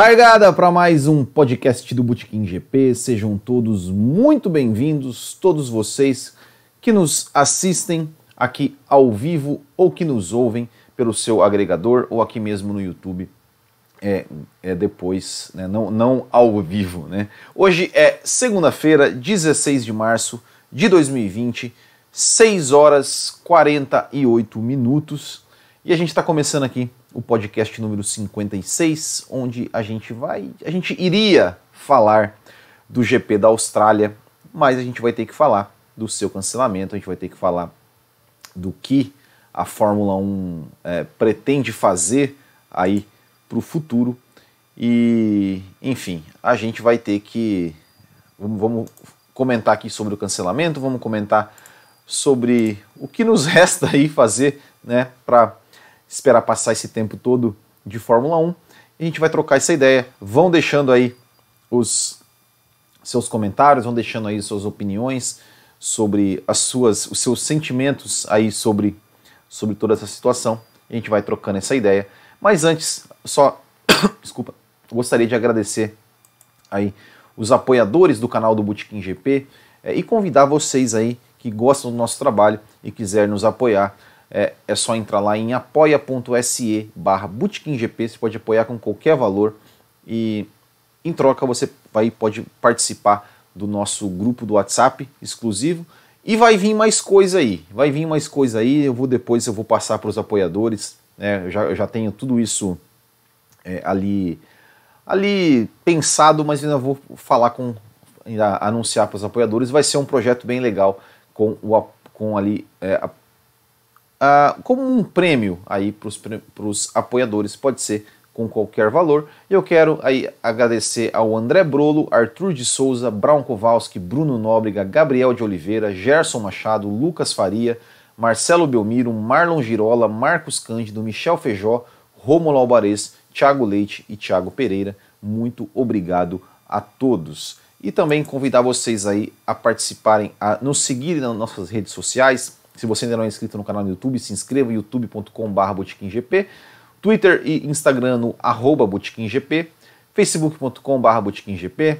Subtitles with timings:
[0.00, 2.94] Largada para mais um podcast do Botequim GP.
[2.94, 6.36] Sejam todos muito bem-vindos, todos vocês
[6.80, 12.38] que nos assistem aqui ao vivo ou que nos ouvem pelo seu agregador ou aqui
[12.38, 13.28] mesmo no YouTube.
[14.00, 14.24] É,
[14.62, 15.66] é depois, né?
[15.66, 17.08] não, não ao vivo.
[17.08, 17.26] Né?
[17.52, 21.74] Hoje é segunda-feira, 16 de março de 2020,
[22.12, 25.42] 6 horas 48 minutos.
[25.84, 30.70] E a gente está começando aqui o podcast número 56, onde a gente vai, a
[30.70, 32.38] gente iria falar
[32.88, 34.16] do GP da Austrália,
[34.52, 37.36] mas a gente vai ter que falar do seu cancelamento, a gente vai ter que
[37.36, 37.72] falar
[38.54, 39.12] do que
[39.52, 42.38] a Fórmula 1 é, pretende fazer
[42.70, 43.06] aí
[43.48, 44.16] para o futuro.
[44.76, 47.74] E, enfim, a gente vai ter que.
[48.38, 48.90] Vamos, vamos
[49.34, 51.52] comentar aqui sobre o cancelamento, vamos comentar
[52.06, 55.56] sobre o que nos resta aí fazer né, para
[56.08, 58.54] esperar passar esse tempo todo de Fórmula 1.
[58.98, 60.08] E a gente vai trocar essa ideia.
[60.20, 61.14] Vão deixando aí
[61.70, 62.18] os
[63.02, 65.40] seus comentários, vão deixando aí suas opiniões
[65.78, 68.96] sobre as suas, os seus sentimentos aí sobre,
[69.48, 70.60] sobre toda essa situação.
[70.90, 72.08] A gente vai trocando essa ideia.
[72.40, 73.62] Mas antes, só
[74.22, 74.54] desculpa,
[74.90, 75.96] gostaria de agradecer
[76.70, 76.92] aí
[77.36, 79.46] os apoiadores do canal do Botequim GP
[79.82, 83.96] é, e convidar vocês aí que gostam do nosso trabalho e quiserem nos apoiar
[84.30, 89.54] é, é só entrar lá em apoia.se barra Você pode apoiar com qualquer valor
[90.06, 90.46] e
[91.04, 95.86] em troca você vai, pode participar do nosso grupo do WhatsApp exclusivo.
[96.24, 99.52] E vai vir mais coisa aí, vai vir mais coisa aí, eu vou depois eu
[99.52, 102.76] vou passar para os apoiadores, né, eu, já, eu já tenho tudo isso
[103.64, 104.38] é, ali
[105.06, 107.74] ali pensado, mas ainda vou falar com
[108.26, 111.00] ainda anunciar para os apoiadores, vai ser um projeto bem legal
[111.32, 113.08] com o com ali é,
[114.20, 118.06] uh, como um prêmio aí para os apoiadores, pode ser
[118.38, 119.28] com qualquer valor.
[119.50, 125.34] Eu quero aí agradecer ao André Brolo, Arthur de Souza, Brown Kowalski, Bruno Nóbrega, Gabriel
[125.34, 127.76] de Oliveira, Gerson Machado, Lucas Faria,
[128.16, 131.84] Marcelo Belmiro, Marlon Girola, Marcos Cândido, Michel Feijó,
[132.16, 134.96] Romulo Alvarez, Thiago Leite e Thiago Pereira.
[135.20, 137.58] Muito obrigado a todos.
[137.80, 142.86] E também convidar vocês aí a participarem, a nos seguirem nas nossas redes sociais, se
[142.86, 146.46] você ainda não é inscrito no canal do YouTube, se inscreva youtube.com.br botequimgp,
[147.02, 149.72] Twitter e Instagram no arroba botequimgp,
[150.14, 151.98] facebook.com.br botequimgp,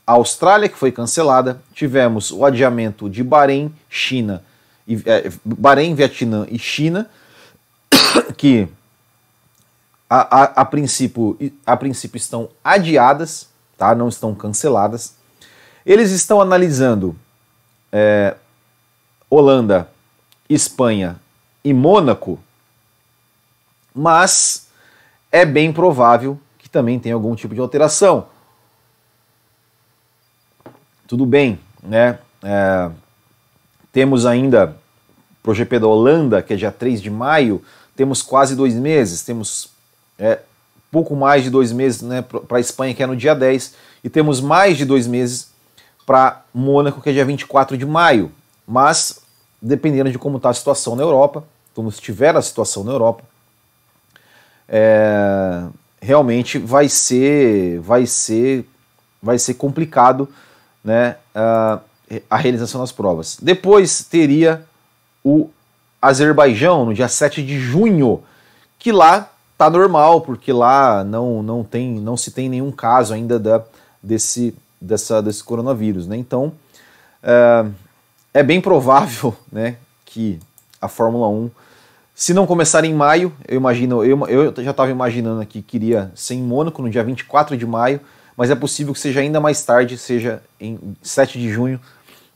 [0.07, 4.41] a Austrália que foi cancelada, tivemos o adiamento de Bahrein, China,
[4.87, 7.11] e, é, Bahrein, Vietnã e China,
[8.37, 8.69] que
[10.09, 13.95] a, a, a, princípio, a princípio estão adiadas, tá?
[13.95, 15.17] não estão canceladas.
[15.85, 17.17] Eles estão analisando
[17.93, 18.37] é,
[19.29, 19.89] Holanda,
[20.49, 21.17] Espanha
[21.65, 22.39] e Mônaco,
[23.95, 24.69] mas
[25.31, 28.27] é bem provável que também tenha algum tipo de alteração.
[31.07, 32.19] Tudo bem, né?
[32.43, 32.91] É,
[33.93, 34.77] temos ainda
[35.43, 37.63] pro GP da Holanda, que é dia 3 de maio,
[37.95, 39.74] temos quase dois meses, temos
[40.19, 40.39] é,
[40.91, 44.09] pouco mais de dois meses né, para a Espanha, que é no dia 10, e
[44.09, 45.53] temos mais de dois meses
[46.07, 48.31] para Mônaco, que é dia 24 de maio.
[48.67, 49.21] Mas,
[49.61, 51.45] dependendo de como está a situação na Europa,
[51.75, 53.25] como estiver a situação na Europa,
[54.69, 55.65] é,
[56.01, 58.65] realmente vai ser, vai ser,
[59.21, 60.29] vai ser complicado
[60.85, 61.81] né, a,
[62.31, 63.37] a realização das provas.
[63.43, 64.65] Depois teria
[65.25, 65.51] o
[66.01, 68.23] Azerbaijão, no dia 7 de junho,
[68.79, 73.39] que lá tá normal, porque lá não, não, tem, não se tem nenhum caso ainda
[73.39, 73.63] da,
[74.03, 76.07] desse, dessa, desse coronavírus.
[76.07, 76.17] Né?
[76.17, 76.53] Então,
[77.23, 77.67] é,
[78.35, 80.39] é bem provável né, que
[80.81, 81.51] a Fórmula 1,
[82.15, 86.13] se não começar em maio, eu imagino, eu, eu já estava imaginando aqui que iria
[86.15, 88.01] ser em Mônaco no dia 24 de maio,
[88.37, 91.81] mas é possível que seja ainda mais tarde, seja em 7 de junho,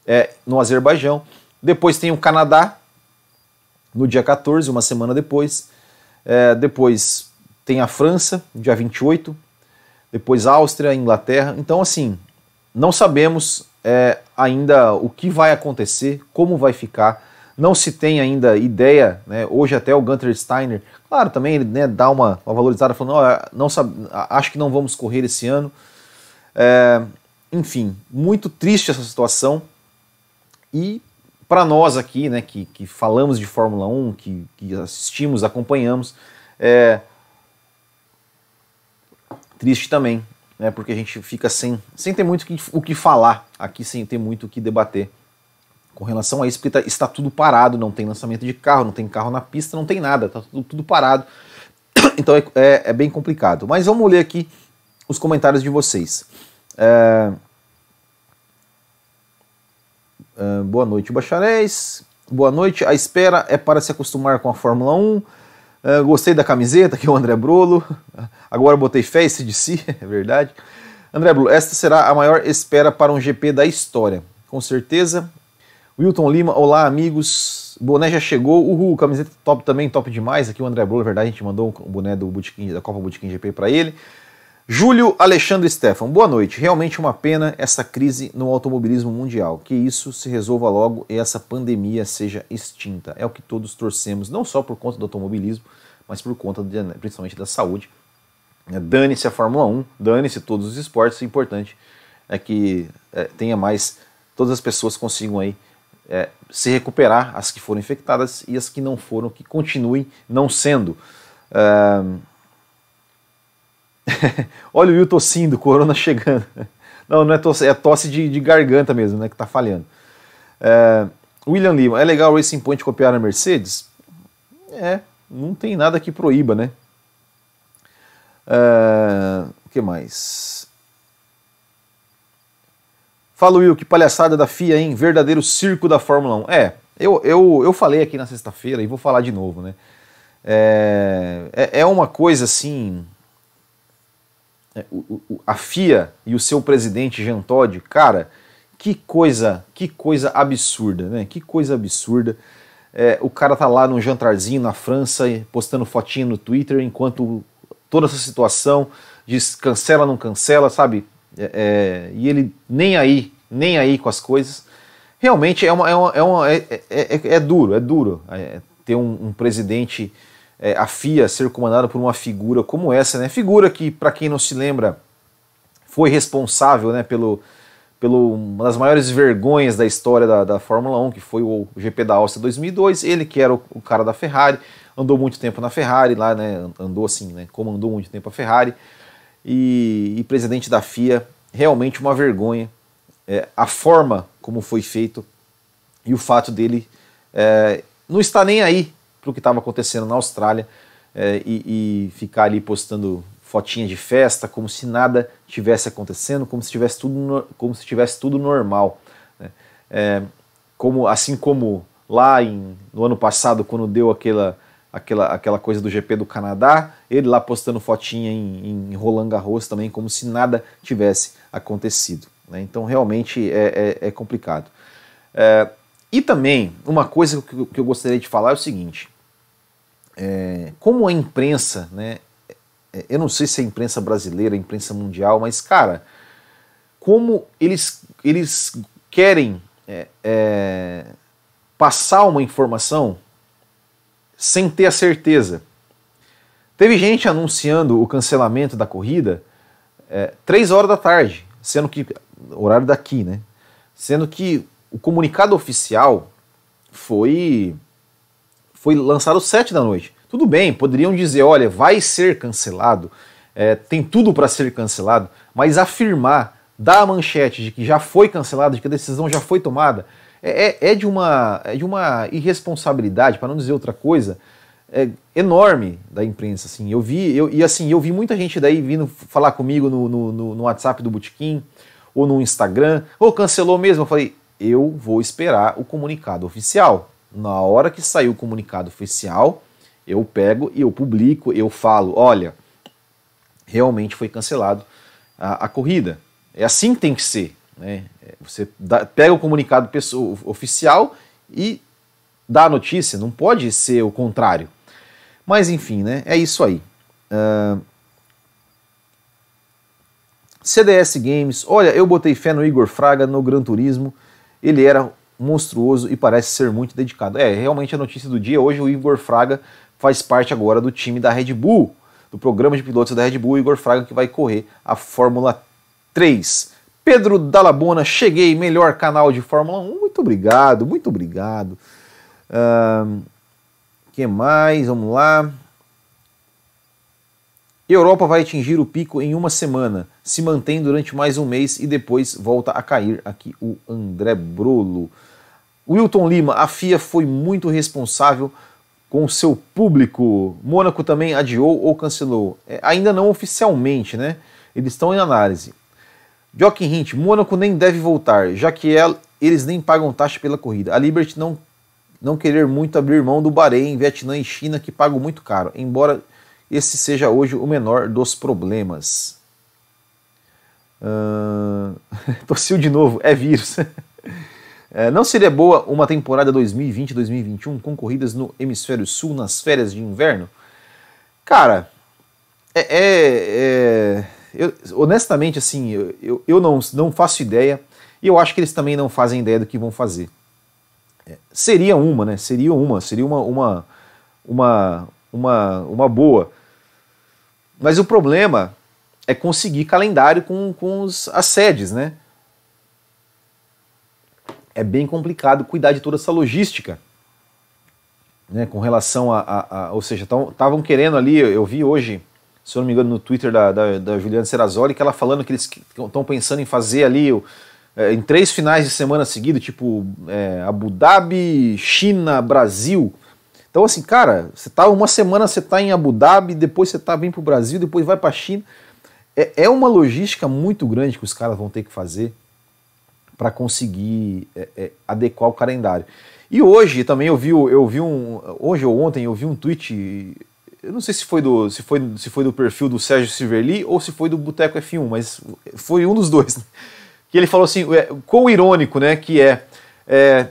[0.07, 1.23] é, no Azerbaijão.
[1.63, 2.79] Depois tem o Canadá,
[3.95, 5.69] no dia 14, uma semana depois.
[6.28, 7.30] É, depois
[7.64, 9.35] tem a França, dia 28.
[10.12, 11.54] Depois Áustria, Inglaterra.
[11.56, 12.18] Então, assim,
[12.75, 17.26] não sabemos é, ainda o que vai acontecer, como vai ficar.
[17.56, 19.47] Não se tem ainda ideia, né?
[19.50, 23.56] hoje até o Gunter Steiner, claro, também ele né, dá uma, uma valorizada, falando, oh,
[23.56, 25.73] não sabe, acho que não vamos correr esse ano.
[26.54, 27.02] É,
[27.50, 29.62] enfim, muito triste essa situação.
[30.73, 31.00] E
[31.49, 36.14] para nós aqui, né, que, que falamos de Fórmula 1, que, que assistimos, acompanhamos,
[36.61, 37.00] é
[39.59, 40.25] triste também,
[40.59, 44.19] né, porque a gente fica sem, sem ter muito o que falar aqui, sem ter
[44.19, 45.11] muito o que debater
[45.95, 48.93] com relação a isso, porque tá, está tudo parado, não tem lançamento de carro, não
[48.93, 51.25] tem carro na pista, não tem nada, está tudo, tudo parado.
[52.17, 53.67] Então é, é, é, bem complicado.
[53.67, 54.49] Mas vamos ler aqui
[55.09, 56.25] os comentários de vocês.
[56.76, 57.33] É,
[60.66, 62.04] Boa noite, bacharéis.
[62.30, 62.85] Boa noite.
[62.85, 65.16] A espera é para se acostumar com a Fórmula 1.
[65.16, 67.83] Uh, gostei da camiseta, que é o André Brolo.
[68.50, 70.50] Agora botei fé de si, é verdade.
[71.12, 74.23] André Brolo, esta será a maior espera para um GP da história.
[74.49, 75.30] Com certeza.
[75.99, 77.76] Wilton Lima, olá amigos.
[77.80, 78.68] Boné já chegou.
[78.71, 80.49] Uhul, camiseta top também, top demais.
[80.49, 83.00] Aqui o André Brolo, é verdade, a gente mandou o boné do Bootkin, da Copa
[83.00, 83.95] Bootkin GP para ele.
[84.71, 86.61] Júlio Alexandre Stefan, boa noite.
[86.61, 89.59] Realmente uma pena essa crise no automobilismo mundial.
[89.65, 93.15] Que isso se resolva logo e essa pandemia seja extinta.
[93.17, 95.65] É o que todos torcemos, não só por conta do automobilismo,
[96.07, 97.89] mas por conta de, né, principalmente da saúde.
[98.71, 101.19] É, dane-se a Fórmula 1, dane-se todos os esportes.
[101.23, 101.75] O importante
[102.29, 103.97] é que é, tenha mais,
[104.37, 105.57] todas as pessoas consigam aí
[106.07, 110.47] é, se recuperar, as que foram infectadas e as que não foram, que continuem não
[110.47, 110.95] sendo.
[111.51, 112.21] Uh,
[114.73, 116.45] Olha o Will tossindo, corona chegando.
[117.09, 119.85] Não, não é tosse, é tosse de, de garganta mesmo, né, que tá falhando.
[120.61, 121.07] É,
[121.47, 123.88] William Lima, é legal o Racing Point copiar a Mercedes?
[124.73, 125.00] É,
[125.31, 126.71] não tem nada que proíba, né?
[128.47, 130.67] É, o que mais?
[133.35, 134.95] Fala Will, que palhaçada da FIA, hein?
[134.95, 136.50] Verdadeiro circo da Fórmula 1.
[136.50, 139.75] É, eu, eu, eu falei aqui na sexta-feira e vou falar de novo, né?
[140.45, 143.18] É, é, é uma coisa assim é,
[145.47, 148.30] a FIA e o seu presidente Jean Todt, cara,
[148.76, 151.26] que coisa, que coisa absurda, né?
[151.28, 152.37] Que coisa absurda.
[152.94, 157.44] É, o cara tá lá num jantarzinho na França, postando fotinho no Twitter, enquanto
[157.90, 158.88] toda essa situação
[159.26, 161.04] diz cancela, não cancela, sabe?
[161.37, 164.64] É, é, e ele nem aí, nem aí com as coisas.
[165.18, 168.23] Realmente é, uma, é, uma, é, uma, é, é, é duro, é duro
[168.85, 170.12] ter um, um presidente
[170.59, 173.29] é, a FIA ser comandada por uma figura como essa, né?
[173.29, 174.99] Figura que, para quem não se lembra,
[175.87, 177.41] foi responsável, né, pelo,
[178.00, 182.05] pelo uma das maiores vergonhas da história da, da Fórmula 1, que foi o GP
[182.05, 183.05] da Áustria 2002.
[183.05, 184.59] Ele que era o, o, cara da Ferrari,
[184.97, 186.69] andou muito tempo na Ferrari lá, né?
[186.79, 187.47] Andou assim, né?
[187.53, 188.75] Comandou muito tempo a Ferrari
[189.45, 191.27] e, e presidente da FIA.
[191.53, 192.69] Realmente uma vergonha.
[193.27, 195.25] É, a forma como foi feito
[196.05, 196.88] e o fato dele
[197.35, 198.91] é, não estar nem aí
[199.28, 200.66] para o que estava acontecendo na Austrália
[201.14, 206.62] é, e, e, ficar ali postando fotinha de festa, como se nada tivesse acontecendo, como
[206.62, 209.00] se tivesse tudo, como se tivesse tudo normal.
[209.38, 209.50] Né?
[209.90, 210.23] É,
[210.76, 214.58] como, assim como lá em, no ano passado, quando deu aquela,
[214.92, 219.66] aquela, aquela coisa do GP do Canadá, ele lá postando fotinha em, em Roland Garros
[219.66, 222.26] também, como se nada tivesse acontecido.
[222.49, 222.61] Né?
[222.61, 224.70] Então realmente é, é, é complicado.
[225.35, 225.68] É,
[226.11, 229.08] e também, uma coisa que, que, eu gostaria de falar é o seguinte:
[230.19, 232.19] é, como a imprensa, né,
[232.93, 236.05] é, eu não sei se é a imprensa brasileira, a imprensa mundial, mas cara,
[236.99, 238.73] como eles, eles
[239.09, 241.07] querem é, é,
[241.79, 243.17] passar uma informação
[244.37, 245.63] sem ter a certeza.
[246.77, 249.43] Teve gente anunciando o cancelamento da corrida
[250.11, 252.07] é, três horas da tarde, sendo que
[252.51, 253.41] horário daqui, né?
[253.95, 256.31] Sendo que o comunicado oficial
[256.91, 257.77] foi
[258.80, 260.12] foi lançado às sete da noite.
[260.28, 263.11] Tudo bem, poderiam dizer, olha, vai ser cancelado,
[263.54, 268.28] é, tem tudo para ser cancelado, mas afirmar, dar a manchete de que já foi
[268.28, 270.06] cancelado, de que a decisão já foi tomada,
[270.42, 274.38] é, é, é de, uma, é de uma irresponsabilidade, para não dizer outra coisa,
[274.93, 276.67] é, enorme da imprensa.
[276.67, 276.91] Assim.
[276.91, 280.54] Eu vi, eu, e assim, eu vi muita gente daí vindo falar comigo no, no,
[280.54, 281.62] no WhatsApp do Botequim,
[282.14, 284.02] ou no Instagram, ou cancelou mesmo.
[284.02, 287.10] Eu falei, eu vou esperar o comunicado oficial.
[287.30, 289.62] Na hora que sair o comunicado oficial,
[290.06, 292.54] eu pego e eu publico, eu falo, olha,
[293.67, 294.84] realmente foi cancelado
[295.38, 296.19] a, a corrida.
[296.54, 297.54] É assim que tem que ser.
[297.76, 298.04] Né?
[298.23, 301.14] É, você dá, pega o comunicado pessoa, oficial
[301.50, 301.80] e
[302.49, 304.69] dá a notícia, não pode ser o contrário.
[305.47, 306.23] Mas enfim, né?
[306.26, 306.80] é isso aí.
[307.30, 307.80] Uh,
[310.62, 314.12] CDS Games, olha, eu botei fé no Igor Fraga no Gran Turismo,
[314.62, 317.39] ele era monstruoso e parece ser muito dedicado.
[317.39, 319.61] É, realmente a notícia do dia, hoje o Igor Fraga
[319.99, 321.95] faz parte agora do time da Red Bull,
[322.31, 325.63] do programa de pilotos da Red Bull, Igor Fraga que vai correr a Fórmula
[326.13, 326.73] 3.
[327.05, 330.01] Pedro Dalabona, cheguei, melhor canal de Fórmula 1.
[330.01, 331.79] Muito obrigado, muito obrigado.
[332.51, 333.23] Uh,
[334.13, 334.87] que mais?
[334.89, 335.51] Vamos lá.
[337.89, 341.87] Europa vai atingir o pico em uma semana, se mantém durante mais um mês e
[341.87, 343.23] depois volta a cair.
[343.25, 345.11] Aqui o André Brolo.
[345.89, 348.53] Wilton Lima, a FIA foi muito responsável
[349.09, 350.57] com o seu público.
[350.63, 352.59] Mônaco também adiou ou cancelou.
[352.67, 354.37] É, ainda não oficialmente, né?
[354.77, 355.75] Eles estão em análise.
[356.57, 360.95] Joaquim Hint, Mônaco nem deve voltar, já que ela, eles nem pagam taxa pela corrida.
[360.95, 361.57] A Liberty não,
[362.21, 366.21] não querer muito abrir mão do Bahrein, Vietnã e China, que pagam muito caro, embora
[366.71, 369.39] esse seja hoje o menor dos problemas.
[371.01, 371.95] Uh...
[372.47, 373.77] Tossiu de novo, é vírus.
[374.93, 380.01] é, não seria boa uma temporada 2020-2021 com corridas no hemisfério sul nas férias de
[380.01, 380.49] inverno?
[381.45, 381.91] Cara,
[382.75, 384.25] é, é, é
[384.55, 387.81] eu, honestamente, assim, eu, eu, eu, não, não faço ideia
[388.23, 390.31] e eu acho que eles também não fazem ideia do que vão fazer.
[391.27, 392.37] É, seria uma, né?
[392.37, 393.87] Seria uma, seria uma, uma,
[394.45, 396.51] uma, uma, uma boa.
[397.79, 398.75] Mas o problema
[399.27, 402.15] é conseguir calendário com, com os, as sedes, né?
[404.78, 406.99] É bem complicado cuidar de toda essa logística.
[408.49, 412.23] Né, com relação a, a, a ou seja, estavam querendo ali, eu vi hoje
[412.69, 415.43] se eu não me engano, no Twitter da, da, da Juliana Serrazoli, que ela falando
[415.43, 417.30] que eles estão pensando em fazer ali
[417.97, 423.14] é, em três finais de semana seguidos, tipo é, Abu Dhabi, China, Brasil.
[423.71, 427.17] Então, assim, cara, você tá uma semana você tá em Abu Dhabi, depois você tá
[427.17, 428.62] vem pro Brasil, depois vai pra China.
[429.34, 432.34] É, é uma logística muito grande que os caras vão ter que fazer
[433.39, 436.05] para conseguir é, é, adequar o calendário.
[436.51, 438.41] E hoje também eu vi, eu vi um.
[438.59, 440.37] Hoje ou ontem eu vi um tweet
[440.83, 443.85] eu não sei se foi do, se foi, se foi do perfil do Sérgio Silverli
[443.85, 445.41] ou se foi do Boteco F1, mas
[445.75, 446.57] foi um dos dois.
[446.57, 446.63] Né?
[447.31, 449.65] Que ele falou assim, é, quão irônico, né, que é,
[450.07, 450.49] é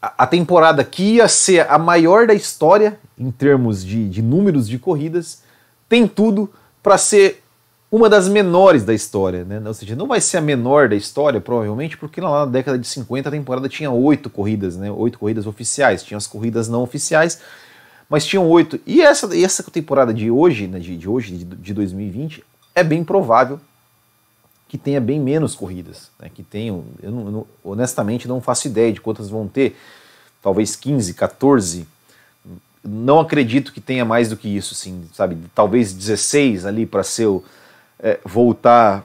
[0.00, 4.78] a temporada que ia ser a maior da história em termos de, de números de
[4.78, 5.42] corridas,
[5.88, 6.50] tem tudo
[6.82, 7.42] para ser
[7.90, 9.62] uma das menores da história, né?
[9.64, 12.86] Ou seja, não vai ser a menor da história, provavelmente, porque lá na década de
[12.86, 14.90] 50 a temporada tinha oito corridas, né?
[14.90, 17.40] Oito corridas oficiais, tinha as corridas não oficiais,
[18.08, 18.80] mas tinham oito.
[18.86, 22.44] E essa, essa temporada de hoje, né, de, de hoje, de, de 2020,
[22.74, 23.60] é bem provável
[24.68, 26.10] que tenha bem menos corridas.
[26.18, 29.76] Né, que tenham, eu, não, eu honestamente não faço ideia de quantas vão ter,
[30.42, 31.86] talvez 15, 14.
[32.82, 35.38] Não acredito que tenha mais do que isso, assim, sabe?
[35.54, 37.28] Talvez 16 ali para ser
[38.04, 39.04] é, voltar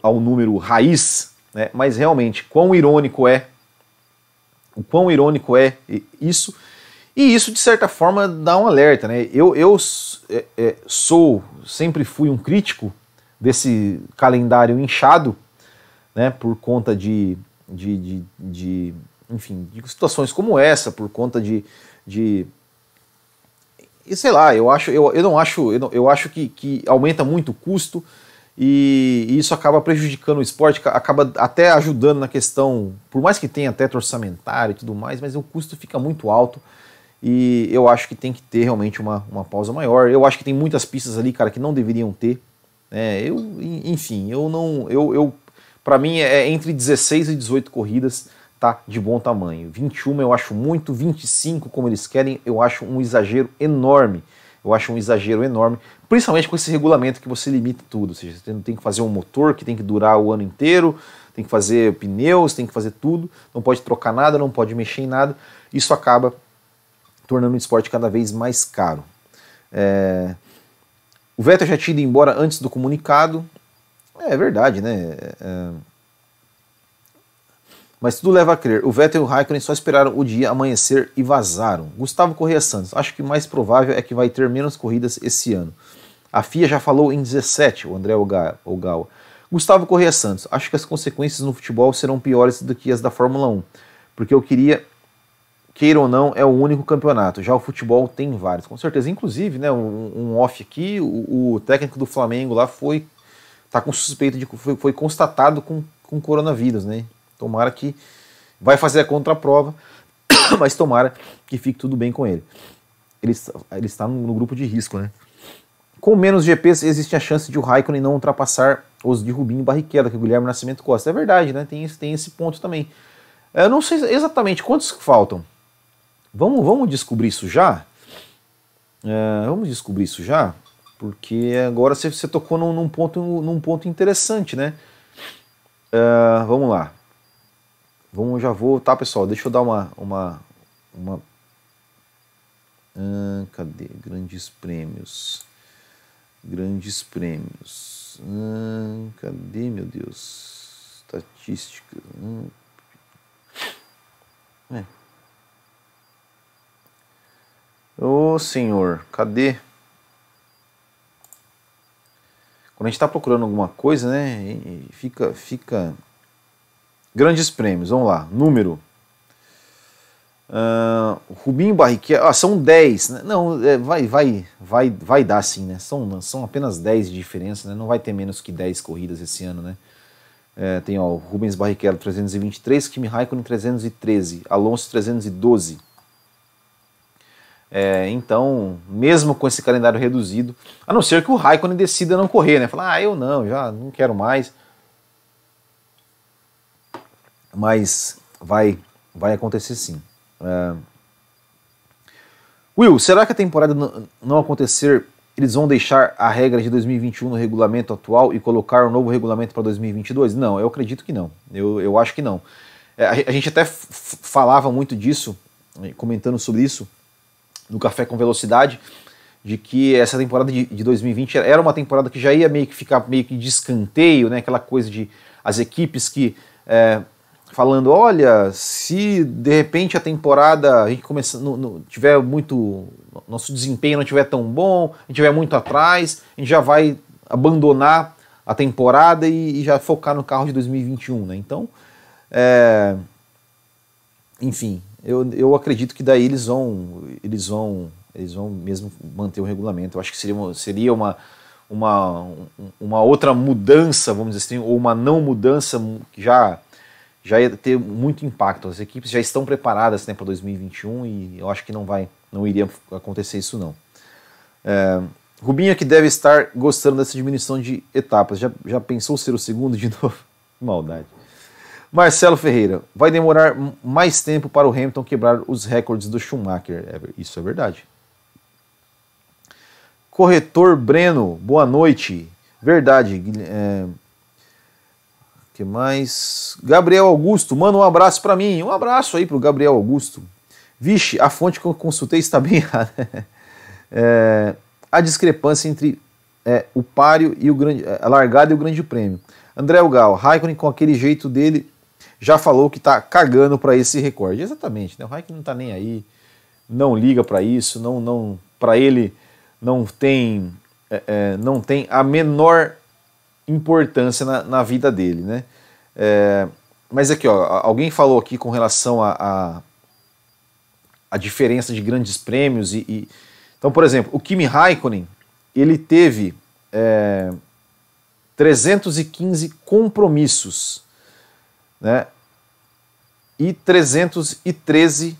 [0.00, 1.68] ao número raiz, né?
[1.74, 3.48] mas realmente, quão irônico é,
[4.74, 5.76] o quão irônico é
[6.20, 6.54] isso
[7.16, 9.06] e isso, de certa forma, dá um alerta.
[9.06, 9.28] Né?
[9.32, 9.76] Eu, eu
[10.28, 12.92] é, é, sou, sempre fui um crítico
[13.40, 15.36] desse calendário inchado,
[16.14, 17.36] né, por conta de,
[17.68, 18.94] de, de, de,
[19.30, 21.64] enfim, de situações como essa, por conta de,
[22.06, 22.46] de
[24.06, 26.82] e sei lá, eu acho, eu, eu não acho, eu, não, eu acho que, que
[26.86, 28.04] aumenta muito o custo
[28.56, 33.48] e, e, isso acaba prejudicando o esporte, acaba até ajudando na questão, por mais que
[33.48, 36.60] tenha teto orçamentário e tudo mais, mas o custo fica muito alto
[37.22, 40.10] e eu acho que tem que ter realmente uma, uma pausa maior.
[40.10, 42.38] Eu acho que tem muitas pistas ali, cara, que não deveriam ter.
[42.90, 43.22] Né?
[43.22, 43.36] Eu,
[43.82, 45.34] enfim, eu não, eu, eu
[45.82, 48.28] para mim é entre 16 e 18 corridas
[48.64, 49.70] tá de bom tamanho.
[49.70, 54.22] 21 eu acho muito, 25 como eles querem, eu acho um exagero enorme.
[54.64, 58.10] Eu acho um exagero enorme, principalmente com esse regulamento que você limita tudo.
[58.10, 60.98] Ou seja, você tem que fazer um motor que tem que durar o ano inteiro,
[61.34, 65.02] tem que fazer pneus, tem que fazer tudo, não pode trocar nada, não pode mexer
[65.02, 65.36] em nada.
[65.70, 66.32] Isso acaba
[67.26, 69.04] tornando o esporte cada vez mais caro.
[69.70, 70.34] É...
[71.36, 73.44] O Vettel já tinha ido embora antes do comunicado.
[74.20, 75.18] É, verdade, né?
[75.40, 75.70] É...
[78.04, 78.84] Mas tudo leva a crer.
[78.84, 81.88] O Vettel e o Raikkonen só esperaram o dia amanhecer e vazaram.
[81.96, 82.92] Gustavo Correia Santos.
[82.92, 85.72] Acho que o mais provável é que vai ter menos corridas esse ano.
[86.30, 89.08] A FIA já falou em 17, o André Ogawa.
[89.50, 90.46] Gustavo Correia Santos.
[90.50, 93.62] Acho que as consequências no futebol serão piores do que as da Fórmula 1.
[94.14, 94.84] Porque eu queria,
[95.72, 97.42] queira ou não, é o único campeonato.
[97.42, 99.08] Já o futebol tem vários, com certeza.
[99.08, 103.06] Inclusive, né, um, um off aqui, o, o, técnico do Flamengo lá foi.
[103.70, 104.44] tá com suspeita de.
[104.44, 107.06] foi, foi constatado com, com coronavírus, né?
[107.38, 107.94] Tomara que
[108.60, 109.74] vai fazer a contraprova,
[110.58, 111.14] mas tomara
[111.46, 112.42] que fique tudo bem com ele.
[113.22, 113.34] Ele,
[113.72, 115.10] ele está no, no, grupo de risco, né?
[116.00, 120.10] Com menos GPs existe a chance de o Raikkonen não ultrapassar os de Rubinho Barrichello,
[120.10, 121.10] que é o Guilherme Nascimento Costa.
[121.10, 121.66] É verdade, né?
[121.68, 122.90] Tem, tem esse ponto também.
[123.54, 125.44] Eu não sei exatamente quantos faltam.
[126.32, 127.84] Vamos, vamos descobrir isso já?
[129.04, 130.54] É, vamos descobrir isso já?
[130.98, 134.74] Porque agora você, você tocou num, num, ponto, num ponto interessante, né?
[135.92, 136.92] É, vamos lá.
[138.14, 140.40] Vamos, já vou, tá pessoal, deixa eu dar uma, uma,
[140.94, 141.20] uma
[142.96, 143.88] ah, cadê?
[143.92, 145.44] Grandes prêmios.
[146.44, 148.20] Grandes prêmios.
[148.22, 151.02] Ah, cadê, meu Deus?
[151.02, 151.96] Estatística.
[152.16, 152.48] Hum.
[154.70, 154.84] É.
[157.98, 159.54] Ô senhor, cadê?
[162.76, 164.56] Quando a gente está procurando alguma coisa, né?
[164.92, 165.92] Fica, fica
[167.14, 168.26] Grandes prêmios, vamos lá.
[168.32, 168.78] Número.
[170.48, 173.22] Uh, Rubinho Barrichello, ah, são 10, né?
[173.24, 175.78] não, é, vai, vai, vai, vai dar sim, né?
[175.78, 177.74] São, são apenas 10 de diferença, né?
[177.74, 179.76] Não vai ter menos que 10 corridas esse ano, né?
[180.56, 185.78] É, tem ó, Rubens Barrichello 323, Kimi Raikkonen 313, Alonso 312.
[187.70, 190.54] É, então, mesmo com esse calendário reduzido,
[190.86, 192.68] a não ser que o Raikkonen decida não correr, né?
[192.68, 194.52] Falar, ah, eu não, já não quero mais
[197.54, 198.78] mas vai,
[199.14, 200.00] vai acontecer sim.
[200.40, 200.74] É...
[202.76, 203.74] Will, será que a temporada
[204.20, 208.90] não acontecer, eles vão deixar a regra de 2021 no regulamento atual e colocar um
[208.90, 210.34] novo regulamento para 2022?
[210.34, 211.30] Não, eu acredito que não.
[211.52, 212.40] Eu, eu acho que não.
[212.96, 215.36] É, a, gente até falava muito disso,
[215.82, 216.86] eh, comentando sobre isso
[217.68, 218.80] no Café com Velocidade,
[219.44, 222.74] de que essa temporada de, de 2020 era uma temporada que já ia meio que
[222.74, 224.38] ficar meio que de escanteio, né?
[224.38, 225.08] aquela coisa de
[225.44, 226.36] as equipes que
[226.66, 227.02] é,
[227.54, 232.88] falando, olha, se de repente a temporada a gente começa, no, no, tiver muito,
[233.28, 236.98] nosso desempenho não tiver tão bom, a gente tiver muito atrás, a gente já vai
[237.30, 241.36] abandonar a temporada e, e já focar no carro de 2021, né?
[241.36, 241.68] Então,
[242.28, 242.96] é,
[244.42, 249.44] enfim, eu, eu acredito que daí eles vão, eles vão, eles vão mesmo manter o
[249.44, 249.96] regulamento.
[249.96, 251.16] Eu acho que seria uma, seria uma
[251.68, 252.26] uma,
[252.80, 255.82] uma outra mudança, vamos dizer assim, ou uma não mudança
[256.16, 256.58] já
[257.24, 258.68] já ia ter muito impacto.
[258.68, 262.46] As equipes já estão preparadas né, para 2021 e eu acho que não vai, não
[262.46, 263.74] iria acontecer isso não.
[264.62, 265.00] É,
[265.42, 268.38] Rubinho é que deve estar gostando dessa diminuição de etapas.
[268.38, 270.16] Já, já pensou ser o segundo de novo?
[270.60, 271.06] Maldade.
[271.90, 276.84] Marcelo Ferreira, vai demorar mais tempo para o Hamilton quebrar os recordes do Schumacher.
[276.88, 277.84] É, isso é verdade.
[280.10, 282.28] Corretor Breno, boa noite.
[282.60, 283.22] Verdade.
[283.38, 283.86] É,
[285.54, 286.56] que mais?
[286.62, 288.60] Gabriel Augusto, manda um abraço para mim.
[288.60, 290.20] Um abraço aí pro Gabriel Augusto.
[290.80, 293.08] Vixe, a fonte que eu consultei está bem errada.
[293.90, 294.54] é,
[294.90, 295.98] a discrepância entre
[296.44, 299.20] é, o páreo e o grande, a largada e o grande prêmio.
[299.56, 301.70] André Gal, Raikkonen com aquele jeito dele
[302.18, 304.42] já falou que tá cagando para esse recorde.
[304.42, 305.04] Exatamente, né?
[305.04, 306.04] O Raikkonen não tá nem aí,
[306.68, 309.14] não liga para isso, não, não, para ele
[309.62, 310.52] não tem,
[310.90, 312.74] é, é, não tem a menor
[313.46, 315.44] importância na, na vida dele, né?
[315.96, 316.48] É,
[316.90, 319.62] mas aqui, ó, alguém falou aqui com relação a, a,
[321.10, 323.08] a diferença de grandes prêmios e, e
[323.58, 325.06] Então, por exemplo, o Kimi Raikkonen,
[325.54, 326.34] ele teve
[326.72, 327.32] é,
[328.36, 330.82] 315 compromissos,
[331.80, 332.06] né?
[333.38, 335.16] E 313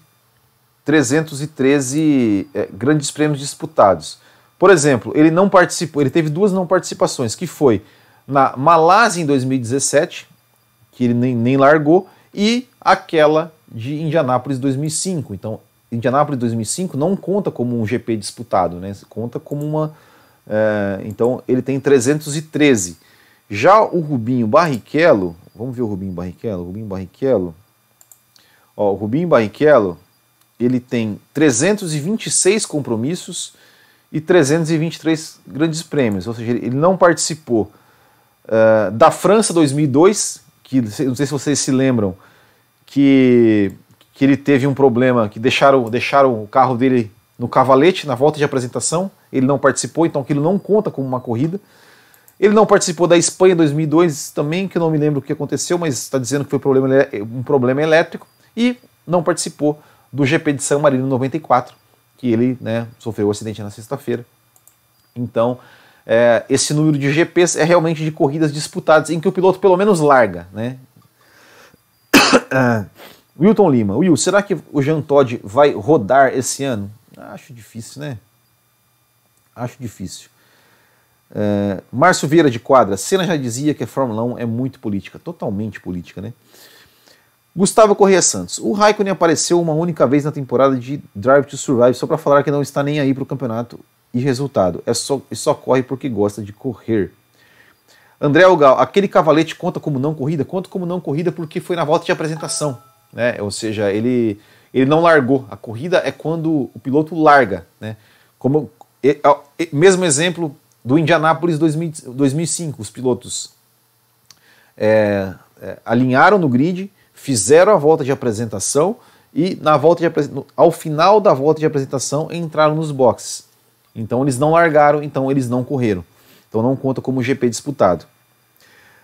[0.84, 4.18] 313 é, grandes prêmios disputados.
[4.58, 7.82] Por exemplo, ele não participou, ele teve duas não participações, que foi
[8.26, 10.26] na Malásia em 2017,
[10.92, 15.34] que ele nem, nem largou, e aquela de Indianápolis 2005.
[15.34, 15.60] Então,
[15.90, 18.94] Indianápolis 2005 não conta como um GP disputado, né?
[19.08, 19.94] Conta como uma.
[20.46, 22.96] É, então, ele tem 313.
[23.48, 26.64] Já o Rubinho Barrichello, vamos ver o Rubinho Barrichello.
[26.64, 27.54] Rubinho Barrichello,
[28.76, 29.98] ó, o Rubinho Barrichello,
[30.58, 33.54] ele tem 326 compromissos
[34.10, 37.70] e 323 grandes prêmios, ou seja, ele não participou
[38.46, 42.16] uh, da França 2002, que não sei se vocês se lembram,
[42.86, 43.72] que,
[44.14, 48.38] que ele teve um problema, que deixaram, deixaram o carro dele no cavalete na volta
[48.38, 51.60] de apresentação, ele não participou, então aquilo não conta como uma corrida.
[52.38, 55.78] Ele não participou da Espanha 2002 também, que eu não me lembro o que aconteceu,
[55.78, 56.88] mas está dizendo que foi problema,
[57.32, 58.26] um problema elétrico,
[58.56, 58.76] e
[59.06, 59.80] não participou
[60.12, 61.74] do GP de San Marino 94,
[62.16, 64.24] que ele né, sofreu o um acidente na sexta-feira.
[65.14, 65.58] Então,
[66.06, 69.76] é, esse número de GPs é realmente de corridas disputadas em que o piloto pelo
[69.76, 70.46] menos larga.
[70.52, 70.78] Né?
[73.38, 76.90] Wilton Lima, Will, será que o Jean Todt vai rodar esse ano?
[77.16, 78.18] Acho difícil, né?
[79.54, 80.28] Acho difícil.
[81.34, 85.18] É, Márcio Vieira de Quadra, Senna já dizia que a Fórmula 1 é muito política,
[85.18, 86.32] totalmente política, né?
[87.56, 88.58] Gustavo Correia Santos.
[88.58, 92.42] O Raikkonen apareceu uma única vez na temporada de Drive to Survive só para falar
[92.42, 93.78] que não está nem aí para o campeonato
[94.14, 94.82] e resultado.
[94.86, 97.12] É só, só corre porque gosta de correr.
[98.20, 100.44] André Algal, aquele cavalete conta como não corrida?
[100.44, 102.78] Conta como não corrida porque foi na volta de apresentação.
[103.12, 103.36] Né?
[103.40, 104.40] Ou seja, ele,
[104.72, 105.44] ele não largou.
[105.50, 107.66] A corrida é quando o piloto larga.
[107.80, 107.96] Né?
[108.38, 108.70] Como,
[109.72, 112.80] mesmo exemplo do Indianápolis 2005.
[112.80, 113.50] Os pilotos
[114.76, 118.96] é, é, alinharam no grid fizeram a volta de apresentação
[119.32, 123.44] e na volta de, ao final da volta de apresentação entraram nos boxes.
[123.94, 126.04] Então eles não largaram, então eles não correram.
[126.48, 128.06] Então não conta como GP disputado.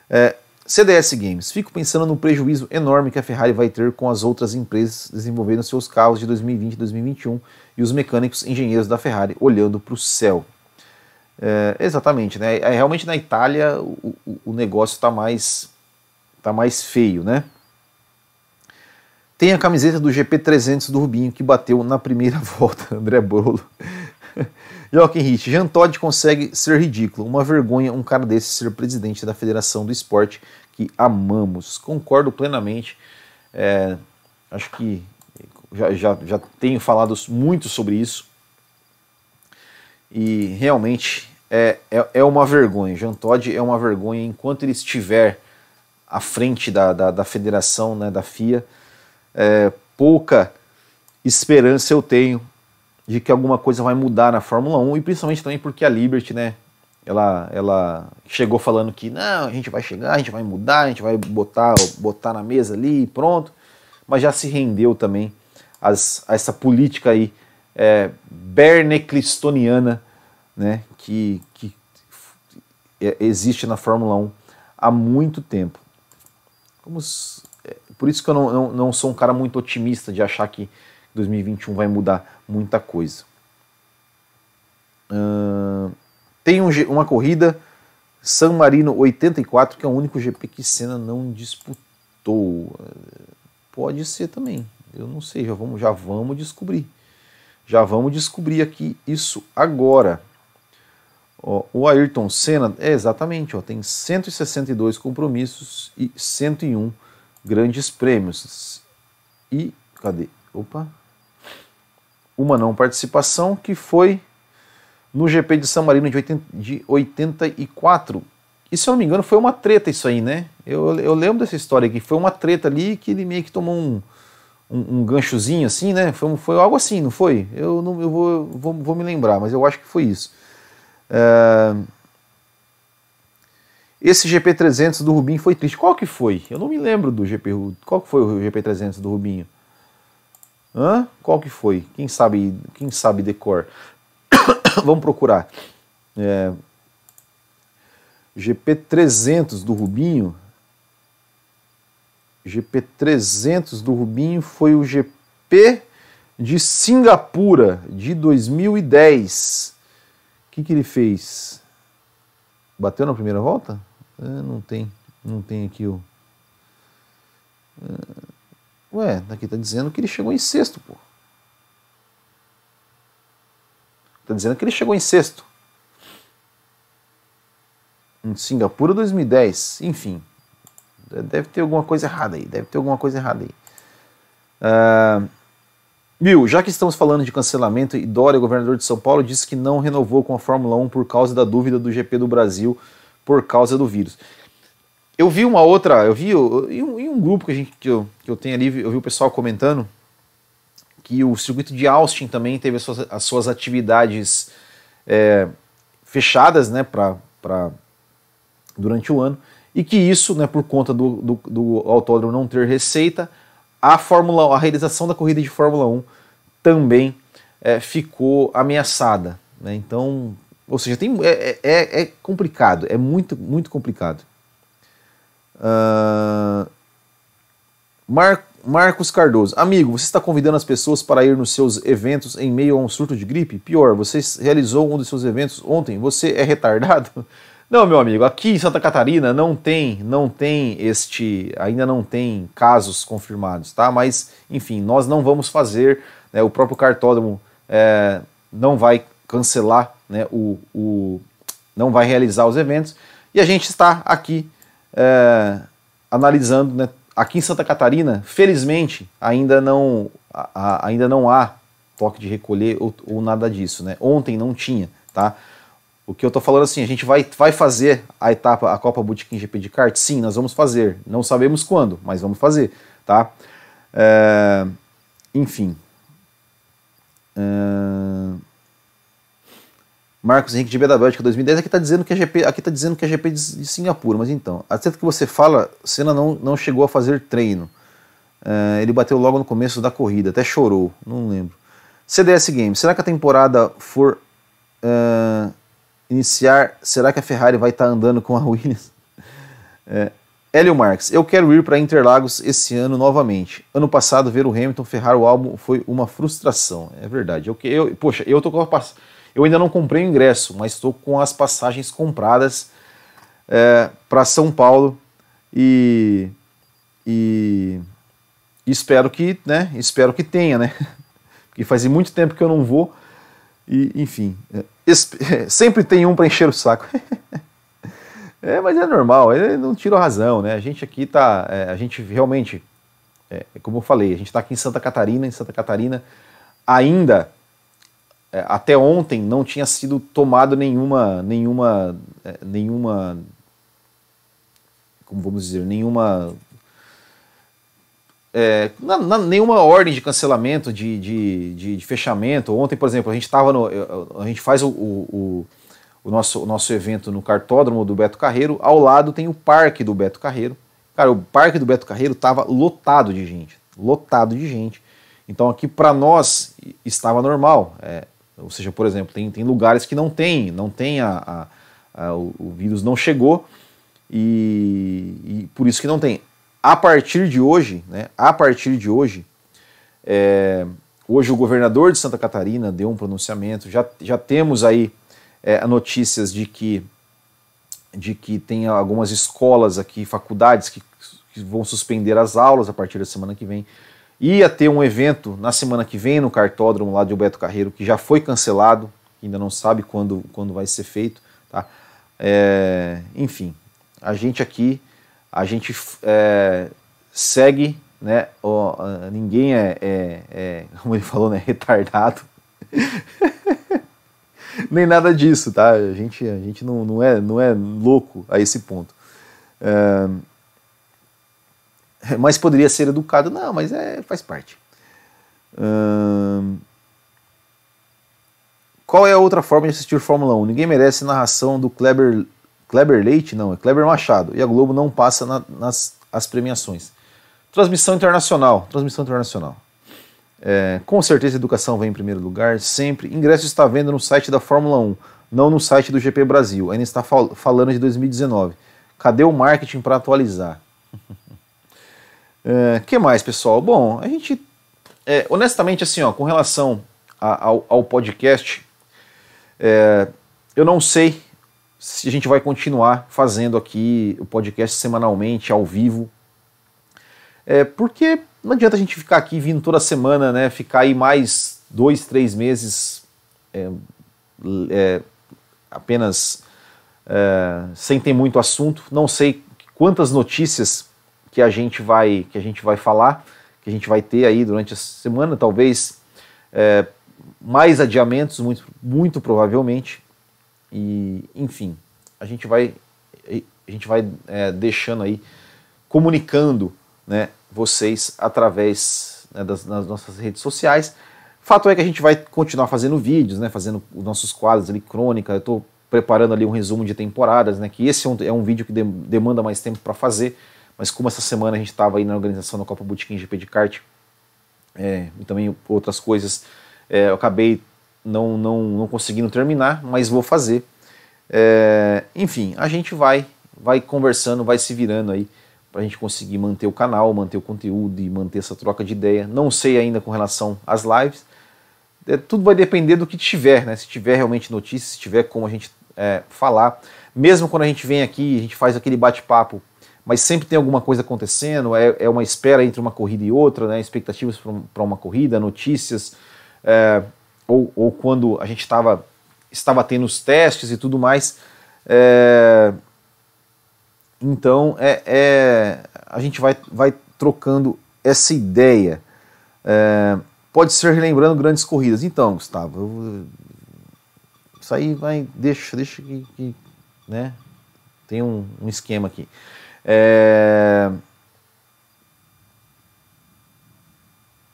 [0.08, 0.34] É,
[0.66, 1.50] CDS Games.
[1.50, 5.62] Fico pensando no prejuízo enorme que a Ferrari vai ter com as outras empresas desenvolvendo
[5.62, 7.40] seus carros de 2020 e 2021
[7.76, 10.44] e os mecânicos engenheiros da Ferrari olhando para o céu.
[11.42, 12.58] É, exatamente, né?
[12.58, 15.70] É, realmente na Itália o, o negócio está mais,
[16.42, 17.44] tá mais feio, né?
[19.36, 23.60] Tem a camiseta do GP300 do Rubinho, que bateu na primeira volta, André Brolo.
[24.92, 27.26] Joaquim Rich, Jean Todt consegue ser ridículo.
[27.26, 30.40] Uma vergonha um cara desse ser presidente da Federação do Esporte
[30.72, 31.78] que amamos.
[31.78, 32.98] Concordo plenamente.
[33.54, 33.96] É,
[34.50, 35.02] acho que
[35.72, 38.26] já, já, já tenho falado muito sobre isso.
[40.10, 42.96] E realmente é, é, é uma vergonha.
[42.96, 45.40] Jean Todt é uma vergonha enquanto ele estiver
[46.06, 48.64] à frente da, da, da federação, né, da FIA
[49.34, 50.52] é, pouca
[51.24, 52.40] esperança eu tenho
[53.10, 56.32] de que alguma coisa vai mudar na Fórmula 1 e principalmente também porque a Liberty,
[56.32, 56.54] né,
[57.04, 60.88] ela, ela chegou falando que não, a gente vai chegar, a gente vai mudar, a
[60.88, 63.52] gente vai botar, botar na mesa ali e pronto,
[64.06, 65.32] mas já se rendeu também
[65.82, 67.32] as, a essa política aí
[67.74, 70.00] é, berneclistoniana
[70.56, 71.74] né, que, que
[73.18, 74.30] existe na Fórmula 1
[74.78, 75.80] há muito tempo.
[76.86, 77.42] Vamos
[77.98, 80.68] por isso que eu não, não, não sou um cara muito otimista de achar que
[81.14, 83.24] 2021 vai mudar muita coisa.
[85.10, 85.92] Uh,
[86.44, 87.58] tem um, uma corrida
[88.22, 92.78] San Marino 84, que é o único GP que Senna não disputou.
[93.72, 94.66] Pode ser também.
[94.94, 96.86] Eu não sei, já vamos, já vamos descobrir.
[97.66, 100.20] Já vamos descobrir aqui isso agora.
[101.42, 106.92] Ó, o Ayrton Senna, é exatamente, ó, tem 162 compromissos e 101
[107.44, 108.82] grandes prêmios.
[109.50, 110.28] E cadê?
[110.52, 110.99] Opa.
[112.40, 114.18] Uma não participação que foi
[115.12, 118.22] no GP de San Marino de, 80, de 84.
[118.72, 120.46] E se eu não me engano, foi uma treta isso aí, né?
[120.66, 122.00] Eu, eu lembro dessa história aqui.
[122.00, 124.00] Foi uma treta ali que ele meio que tomou um,
[124.70, 126.12] um, um ganchozinho assim, né?
[126.12, 127.46] Foi, foi algo assim, não foi?
[127.54, 130.32] Eu, não, eu vou, vou, vou me lembrar, mas eu acho que foi isso.
[131.10, 131.74] É...
[134.00, 135.76] Esse GP300 do Rubinho foi triste.
[135.76, 136.42] Qual que foi?
[136.48, 137.50] Eu não me lembro do GP.
[137.84, 139.46] Qual que foi o GP300 do Rubinho?
[140.74, 141.08] Hã?
[141.22, 141.84] Qual que foi?
[141.94, 143.66] Quem sabe, quem sabe decor?
[144.84, 145.48] Vamos procurar.
[146.16, 146.52] É,
[148.36, 150.36] GP300 do Rubinho.
[152.46, 155.82] GP300 do Rubinho foi o GP
[156.38, 159.74] de Singapura de 2010.
[160.48, 161.60] O que, que ele fez?
[162.78, 163.78] Bateu na primeira volta?
[164.18, 164.90] É, não tem,
[165.24, 166.02] não tem aqui o.
[167.82, 168.29] É,
[168.92, 170.94] ué, aqui tá dizendo que ele chegou em sexto, pô.
[174.26, 175.44] Tá dizendo que ele chegou em sexto.
[178.24, 180.22] Em Singapura 2010, enfim.
[181.10, 183.50] Deve ter alguma coisa errada aí, deve ter alguma coisa errada aí.
[184.62, 185.28] Uh,
[186.20, 189.56] Bill, já que estamos falando de cancelamento, e Dória, governador de São Paulo, disse que
[189.56, 192.78] não renovou com a Fórmula 1 por causa da dúvida do GP do Brasil
[193.24, 194.18] por causa do vírus.
[195.20, 198.08] Eu vi uma outra, eu vi em um, um grupo que, a gente, que, eu,
[198.24, 199.86] que eu tenho ali, eu vi o pessoal comentando
[201.02, 204.50] que o circuito de Austin também teve as suas, as suas atividades
[205.06, 205.46] é,
[206.04, 207.70] fechadas né, pra, pra,
[208.78, 209.36] durante o ano
[209.74, 213.30] e que isso, né, por conta do, do, do autódromo não ter receita,
[213.82, 216.02] a Fórmula a realização da corrida de Fórmula 1
[216.62, 217.14] também
[217.60, 219.38] é, ficou ameaçada.
[219.60, 219.74] Né?
[219.74, 220.34] Então,
[220.66, 224.29] ou seja, tem, é, é, é complicado, é muito, muito complicado.
[225.60, 226.68] Uh,
[228.08, 232.50] Mar, Marcos Cardoso, amigo, você está convidando as pessoas para ir nos seus eventos em
[232.50, 233.58] meio a um surto de gripe?
[233.58, 237.10] Pior, você realizou um dos seus eventos ontem, você é retardado?
[237.70, 242.50] Não, meu amigo, aqui em Santa Catarina não tem, não tem este, ainda não tem
[242.52, 243.92] casos confirmados, tá?
[243.92, 250.26] Mas, enfim, nós não vamos fazer, né, o próprio cartódromo é, não vai cancelar, né,
[250.32, 251.20] o, o,
[251.76, 252.96] não vai realizar os eventos
[253.32, 254.50] e a gente está aqui
[254.94, 255.60] é,
[256.10, 261.54] analisando, né, aqui em Santa Catarina, felizmente ainda não, a, ainda não há
[261.98, 263.96] toque de recolher ou, ou nada disso, né?
[264.00, 265.36] Ontem não tinha, tá?
[266.06, 269.02] O que eu tô falando assim, a gente vai, vai fazer a etapa, a Copa
[269.02, 269.94] Bootkin GP de kart?
[269.96, 270.98] Sim, nós vamos fazer.
[271.06, 272.72] Não sabemos quando, mas vamos fazer,
[273.06, 273.30] tá?
[273.92, 274.66] É,
[275.34, 275.76] enfim.
[277.36, 278.34] É,
[280.22, 283.04] Marcos Henrique de Bélgica 2010 aqui está dizendo que é GP, aqui tá dizendo que
[283.04, 286.84] é GP de, de Singapura, mas então, até que você fala, Senna não, não chegou
[286.84, 287.70] a fazer treino.
[288.44, 291.56] É, ele bateu logo no começo da corrida, até chorou, não lembro.
[292.06, 294.18] CDS Games, será que a temporada for
[294.82, 295.52] uh,
[296.10, 298.92] iniciar, será que a Ferrari vai estar tá andando com a Williams?
[299.86, 300.12] É,
[300.52, 303.64] Hélio Marques, eu quero ir para Interlagos esse ano novamente.
[303.72, 306.90] Ano passado, ver o Hamilton ferrar o álbum foi uma frustração.
[307.00, 307.48] É verdade.
[307.48, 308.82] Eu, eu, poxa, eu, tô com a,
[309.34, 312.70] eu ainda não comprei o ingresso, mas estou com as passagens compradas
[313.48, 314.98] é, para São Paulo
[315.52, 316.28] e,
[317.06, 317.80] e,
[318.66, 320.74] espero que, né, espero que tenha, né?
[321.50, 322.94] Porque faz muito tempo que eu não vou
[323.66, 324.64] e, enfim, é,
[325.48, 326.86] sempre tem um para encher o saco.
[328.42, 330.54] é, mas é normal, ele não tira a razão, né?
[330.54, 332.62] A gente aqui tá, é, a gente realmente,
[333.30, 336.02] é, como eu falei, a gente está aqui em Santa Catarina, em Santa Catarina
[336.66, 337.39] ainda é,
[338.32, 343.18] até ontem não tinha sido tomado nenhuma, nenhuma, é, nenhuma,
[345.04, 346.34] como vamos dizer, nenhuma
[348.32, 352.56] é, na, na, nenhuma ordem de cancelamento, de, de, de, de, fechamento.
[352.56, 353.52] Ontem, por exemplo, a gente estava.
[354.18, 355.46] A gente faz o, o,
[356.04, 359.82] o, nosso, o nosso evento no cartódromo do Beto Carreiro, ao lado tem o parque
[359.82, 360.56] do Beto Carreiro.
[360.94, 363.58] Cara, o parque do Beto Carreiro estava lotado de gente.
[363.76, 364.80] Lotado de gente.
[365.28, 366.54] Então aqui para nós
[366.84, 367.74] estava normal.
[367.82, 368.06] É,
[368.40, 371.46] ou seja, por exemplo, tem, tem lugares que não tem, não tem a,
[371.94, 373.46] a, a o, o, vírus não chegou
[374.10, 376.20] e, e por isso que não tem
[376.62, 379.24] a partir de hoje, né, a partir de hoje,
[380.04, 380.66] é,
[381.08, 384.92] hoje o governador de Santa Catarina deu um pronunciamento, já, já temos aí
[385.42, 386.84] é, notícias de que,
[387.96, 390.82] de que tem algumas escolas aqui, faculdades que,
[391.32, 393.64] que vão suspender as aulas a partir da semana que vem.
[394.20, 397.84] Ia ter um evento na semana que vem no cartódromo lá de Alberto Carreiro, que
[397.84, 398.92] já foi cancelado,
[399.22, 401.22] ainda não sabe quando, quando vai ser feito.
[401.50, 401.66] Tá?
[402.18, 403.54] É, enfim,
[404.00, 404.80] a gente aqui
[405.32, 406.68] a gente é,
[407.12, 408.28] segue, né?
[408.42, 408.76] Ó,
[409.12, 411.42] ninguém é, é, é, como ele falou, né?
[411.46, 412.22] Retardado.
[414.70, 415.70] Nem nada disso, tá?
[415.70, 418.92] A gente, a gente não, não, é, não é louco a esse ponto.
[422.18, 424.56] Mas poderia ser educado, não, mas é, faz parte.
[428.86, 430.46] qual é a outra forma de assistir Fórmula 1?
[430.46, 432.24] Ninguém merece narração do Kleber
[432.68, 434.32] Kleber Leite, não, é Kleber Machado.
[434.34, 436.92] E a Globo não passa na, nas as premiações.
[437.52, 438.66] Transmissão internacional.
[438.70, 439.56] Transmissão internacional.
[440.42, 443.12] É, com certeza a educação vem em primeiro lugar, sempre.
[443.14, 444.96] Ingresso está vendo no site da Fórmula 1,
[445.30, 446.70] não no site do GP Brasil.
[446.70, 448.54] Ainda está fal falando de 2019.
[448.98, 450.60] Cadê o marketing para atualizar?
[452.44, 453.60] é, que mais, pessoal?
[453.60, 454.40] Bom, a gente
[455.06, 456.82] é, honestamente, assim, ó, com relação
[457.20, 458.64] a, ao, ao, podcast,
[459.58, 460.08] é,
[460.54, 461.20] eu não sei
[461.78, 466.10] se a gente vai continuar fazendo aqui o podcast semanalmente, ao vivo,
[467.46, 470.48] é, porque não adianta a gente ficar aqui vindo toda semana, né?
[470.50, 473.02] Ficar aí mais dois, três meses
[473.52, 473.68] é,
[474.70, 475.00] é,
[475.70, 476.44] apenas
[477.74, 478.84] sem ter muito assunto.
[478.92, 479.42] Não sei
[479.74, 480.89] quantas notícias
[481.30, 483.24] que a gente vai que a gente vai falar,
[483.62, 486.00] que a gente vai ter aí durante a semana, talvez
[486.52, 486.86] é,
[487.40, 490.02] mais adiamentos, muito, muito provavelmente.
[490.72, 491.76] E, enfim,
[492.18, 492.74] a gente vai,
[493.26, 495.20] a gente vai é, deixando aí,
[495.88, 496.72] comunicando
[497.06, 500.94] né, vocês através né, das, das, nossas redes sociais.
[501.40, 504.80] Fato é que a gente vai continuar fazendo vídeos, né, fazendo os nossos quadros ali,
[504.80, 505.32] crônica.
[505.32, 508.44] Eu estou preparando ali um resumo de temporadas, né, que esse é um, é um
[508.44, 510.38] vídeo que de, demanda mais tempo para fazer,
[510.80, 513.44] mas como essa semana a gente estava aí na organização da Copa Botequim GP de
[513.44, 513.80] kart
[514.74, 516.46] é, e também outras coisas,
[516.88, 517.60] é, eu acabei
[518.02, 520.64] não, não, não conseguindo terminar, mas vou fazer.
[521.28, 525.28] É, enfim, a gente vai, vai conversando, vai se virando aí
[525.70, 528.94] para a gente conseguir manter o canal, manter o conteúdo e manter essa troca de
[528.94, 529.26] ideia.
[529.26, 531.26] Não sei ainda com relação às lives.
[532.06, 533.76] É, tudo vai depender do que tiver, né?
[533.76, 536.80] Se tiver realmente notícias, se tiver como a gente é, falar.
[537.14, 539.60] Mesmo quando a gente vem aqui, a gente faz aquele bate-papo,
[540.04, 543.66] mas sempre tem alguma coisa acontecendo, é, é uma espera entre uma corrida e outra,
[543.68, 543.80] né?
[543.80, 544.38] expectativas
[544.72, 546.14] para uma corrida, notícias.
[546.64, 547.02] É,
[547.46, 549.04] ou, ou quando a gente estava
[549.50, 551.38] estava tendo os testes e tudo mais.
[551.86, 552.72] É,
[554.20, 559.02] então é, é, a gente vai, vai trocando essa ideia.
[559.64, 560.18] É,
[560.52, 562.02] pode ser relembrando grandes corridas.
[562.02, 563.26] Então, Gustavo, eu,
[564.60, 565.26] isso aí vai.
[565.34, 566.26] Deixa, deixa que.
[566.36, 566.54] que
[567.08, 567.32] né?
[568.06, 569.28] Tem um, um esquema aqui.
[569.84, 570.90] É,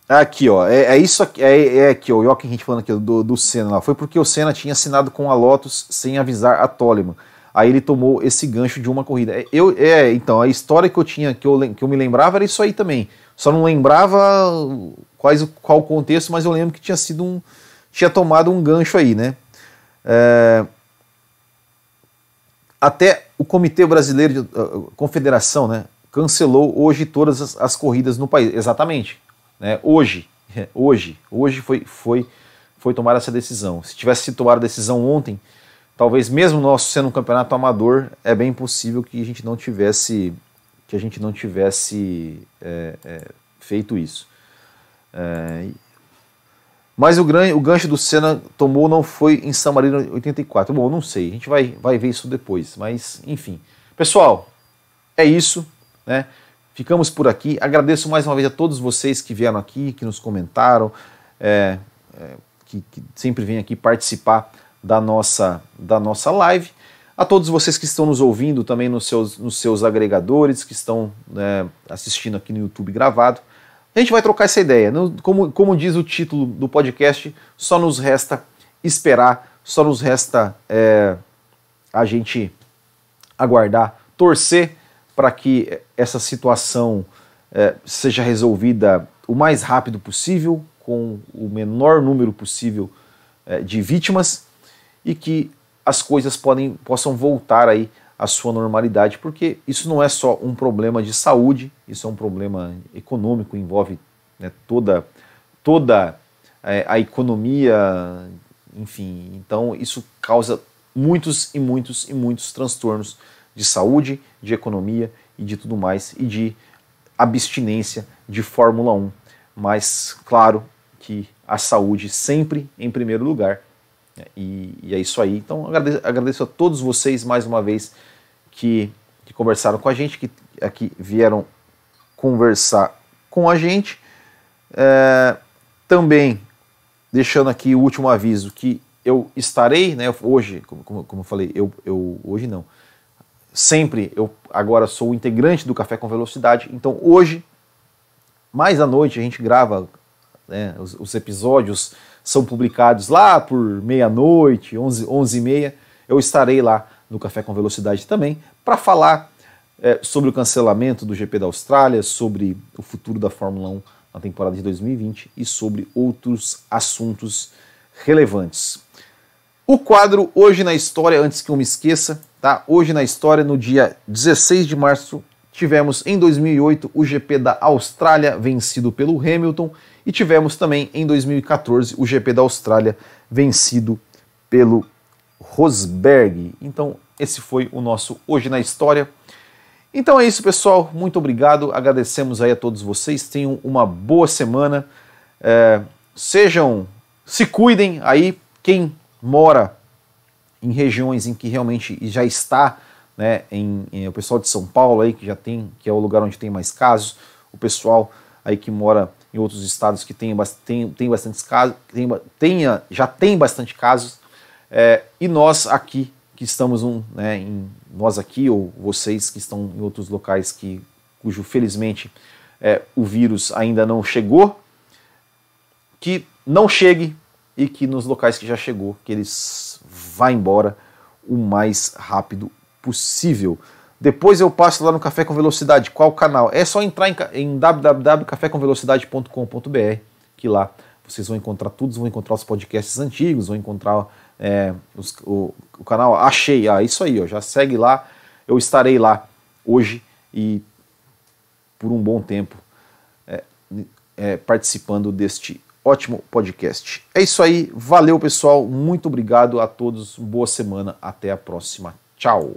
[0.08, 2.92] Aqui, ó, é, é isso aqui, é, é aqui, ó, o Jochen Hint falando aqui
[2.92, 3.80] do, do Senna lá.
[3.80, 7.16] Foi porque o Senna tinha assinado com a Lotus sem avisar a Toleman.
[7.52, 9.32] Aí ele tomou esse gancho de uma corrida.
[9.32, 12.36] É, eu, é, então, a história que eu tinha, que eu, que eu me lembrava
[12.36, 13.08] era isso aí também.
[13.34, 14.52] Só não lembrava
[15.18, 17.42] quais, qual o contexto, mas eu lembro que tinha sido um.
[17.90, 19.34] tinha tomado um gancho aí, né?
[20.04, 20.64] É,
[22.80, 25.84] até o Comitê Brasileiro de uh, Confederação, né?
[26.10, 28.54] Cancelou hoje todas as, as corridas no país.
[28.54, 29.20] Exatamente
[29.58, 29.80] né?
[29.82, 30.28] Hoje,
[30.74, 32.26] hoje, hoje foi, foi,
[32.78, 33.82] foi tomar essa decisão.
[33.82, 35.40] Se tivesse sido tomada a decisão ontem,
[35.96, 40.32] talvez mesmo nosso sendo um campeonato amador, é bem possível que a gente não tivesse
[40.88, 43.28] que a gente não tivesse é, é,
[43.58, 44.28] feito isso.
[45.12, 45.66] É,
[46.96, 50.74] mas o, gran, o gancho do Senna tomou não foi em San Marino 84.
[50.74, 52.74] Bom, não sei, a gente vai, vai ver isso depois.
[52.76, 53.60] Mas, enfim.
[53.94, 54.48] Pessoal,
[55.14, 55.66] é isso.
[56.06, 56.24] Né?
[56.74, 57.58] Ficamos por aqui.
[57.60, 60.90] Agradeço mais uma vez a todos vocês que vieram aqui, que nos comentaram,
[61.38, 61.78] é,
[62.18, 62.30] é,
[62.64, 64.50] que, que, sempre vêm aqui participar
[64.82, 66.70] da nossa, da nossa live.
[67.14, 71.12] A todos vocês que estão nos ouvindo também nos seus, nos seus agregadores, que estão
[71.28, 73.40] né, assistindo aqui no YouTube gravado.
[73.96, 74.92] A gente vai trocar essa ideia.
[75.22, 78.44] Como, como diz o título do podcast, só nos resta
[78.84, 81.16] esperar, só nos resta é,
[81.90, 82.52] a gente
[83.38, 84.76] aguardar, torcer
[85.16, 87.06] para que essa situação
[87.50, 92.90] é, seja resolvida o mais rápido possível, com o menor número possível
[93.46, 94.44] é, de vítimas
[95.06, 95.50] e que
[95.86, 97.88] as coisas podem, possam voltar aí
[98.18, 102.16] à sua normalidade, porque isso não é só um problema de saúde, isso é um
[102.16, 103.98] problema econômico, envolve
[104.38, 105.06] né, toda,
[105.62, 106.18] toda
[106.62, 108.28] é, a economia,
[108.76, 110.60] enfim, então isso causa
[110.94, 113.18] muitos e muitos e muitos transtornos
[113.54, 116.56] de saúde, de economia e de tudo mais, e de
[117.18, 119.10] abstinência de Fórmula 1.
[119.54, 120.64] Mas, claro,
[120.98, 123.60] que a saúde sempre em primeiro lugar.
[124.16, 124.24] Né?
[124.36, 125.36] E, e é isso aí.
[125.36, 127.92] Então, agradeço, agradeço, a todos vocês mais uma vez
[128.50, 128.90] que,
[129.24, 131.44] que conversaram com a gente, que aqui vieram
[132.16, 133.00] conversar
[133.30, 133.98] com a gente.
[134.72, 135.36] É,
[135.86, 136.40] também
[137.12, 141.72] deixando aqui o último aviso que eu estarei, né, hoje, como, como eu falei, eu,
[141.84, 142.64] eu hoje não,
[143.52, 147.44] sempre eu agora sou integrante do Café com Velocidade, então hoje,
[148.52, 149.88] mais à noite, a gente grava,
[150.48, 151.94] né, os, os, episódios
[152.26, 155.74] são publicados lá por meia-noite, 11, 11 e meia,
[156.08, 159.30] eu estarei lá no Café com Velocidade também para falar
[159.80, 164.18] é, sobre o cancelamento do GP da Austrália, sobre o futuro da Fórmula 1 na
[164.18, 167.52] temporada de 2020 e sobre outros assuntos
[168.04, 168.80] relevantes.
[169.64, 172.64] O quadro Hoje na História, antes que eu me esqueça, tá?
[172.66, 175.22] Hoje na História, no dia 16 de março,
[175.52, 179.70] tivemos em 2008 o GP da Austrália vencido pelo Hamilton
[180.06, 182.96] e tivemos também em 2014 o GP da Austrália
[183.28, 184.00] vencido
[184.48, 184.86] pelo
[185.40, 186.54] Rosberg.
[186.62, 189.08] Então, esse foi o nosso Hoje na História.
[189.92, 190.90] Então é isso, pessoal.
[190.94, 191.72] Muito obrigado.
[191.72, 193.28] Agradecemos aí a todos vocês.
[193.28, 194.86] Tenham uma boa semana.
[195.40, 195.80] É,
[196.14, 196.86] sejam,
[197.24, 198.38] se cuidem aí.
[198.62, 199.76] Quem mora
[200.62, 202.78] em regiões em que realmente já está,
[203.16, 205.98] né, em, em, o pessoal de São Paulo aí que já tem, que é o
[205.98, 207.16] lugar onde tem mais casos,
[207.52, 208.10] o pessoal
[208.44, 211.76] aí que mora em outros estados que tem, tem, tem bastantes casos,
[212.38, 214.18] tenha, já tem bastante casos,
[214.70, 219.72] é, e nós aqui que estamos um, né, em, nós aqui ou vocês que estão
[219.74, 220.82] em outros locais que
[221.20, 222.12] cujo felizmente
[222.60, 224.60] é, o vírus ainda não chegou,
[225.98, 227.16] que não chegue
[227.56, 230.76] e que nos locais que já chegou que eles vá embora
[231.26, 232.50] o mais rápido
[232.82, 233.58] possível.
[234.00, 235.90] Depois eu passo lá no Café com Velocidade.
[235.90, 236.50] Qual canal?
[236.52, 237.58] É só entrar em, em
[240.36, 240.70] que lá
[241.06, 244.06] vocês vão encontrar tudo, vão encontrar os podcasts antigos, vão encontrar
[244.38, 246.68] é, os, o, o, canal Achei.
[246.68, 248.06] Ah, isso aí, ó, já segue lá.
[248.46, 249.26] Eu estarei lá
[249.64, 250.62] hoje e
[251.78, 252.56] por um bom tempo
[253.26, 253.42] é,
[254.16, 257.04] é, participando deste ótimo podcast.
[257.14, 261.94] É isso aí, valeu pessoal, muito obrigado a todos, boa semana, até a próxima.
[262.16, 262.56] Tchau.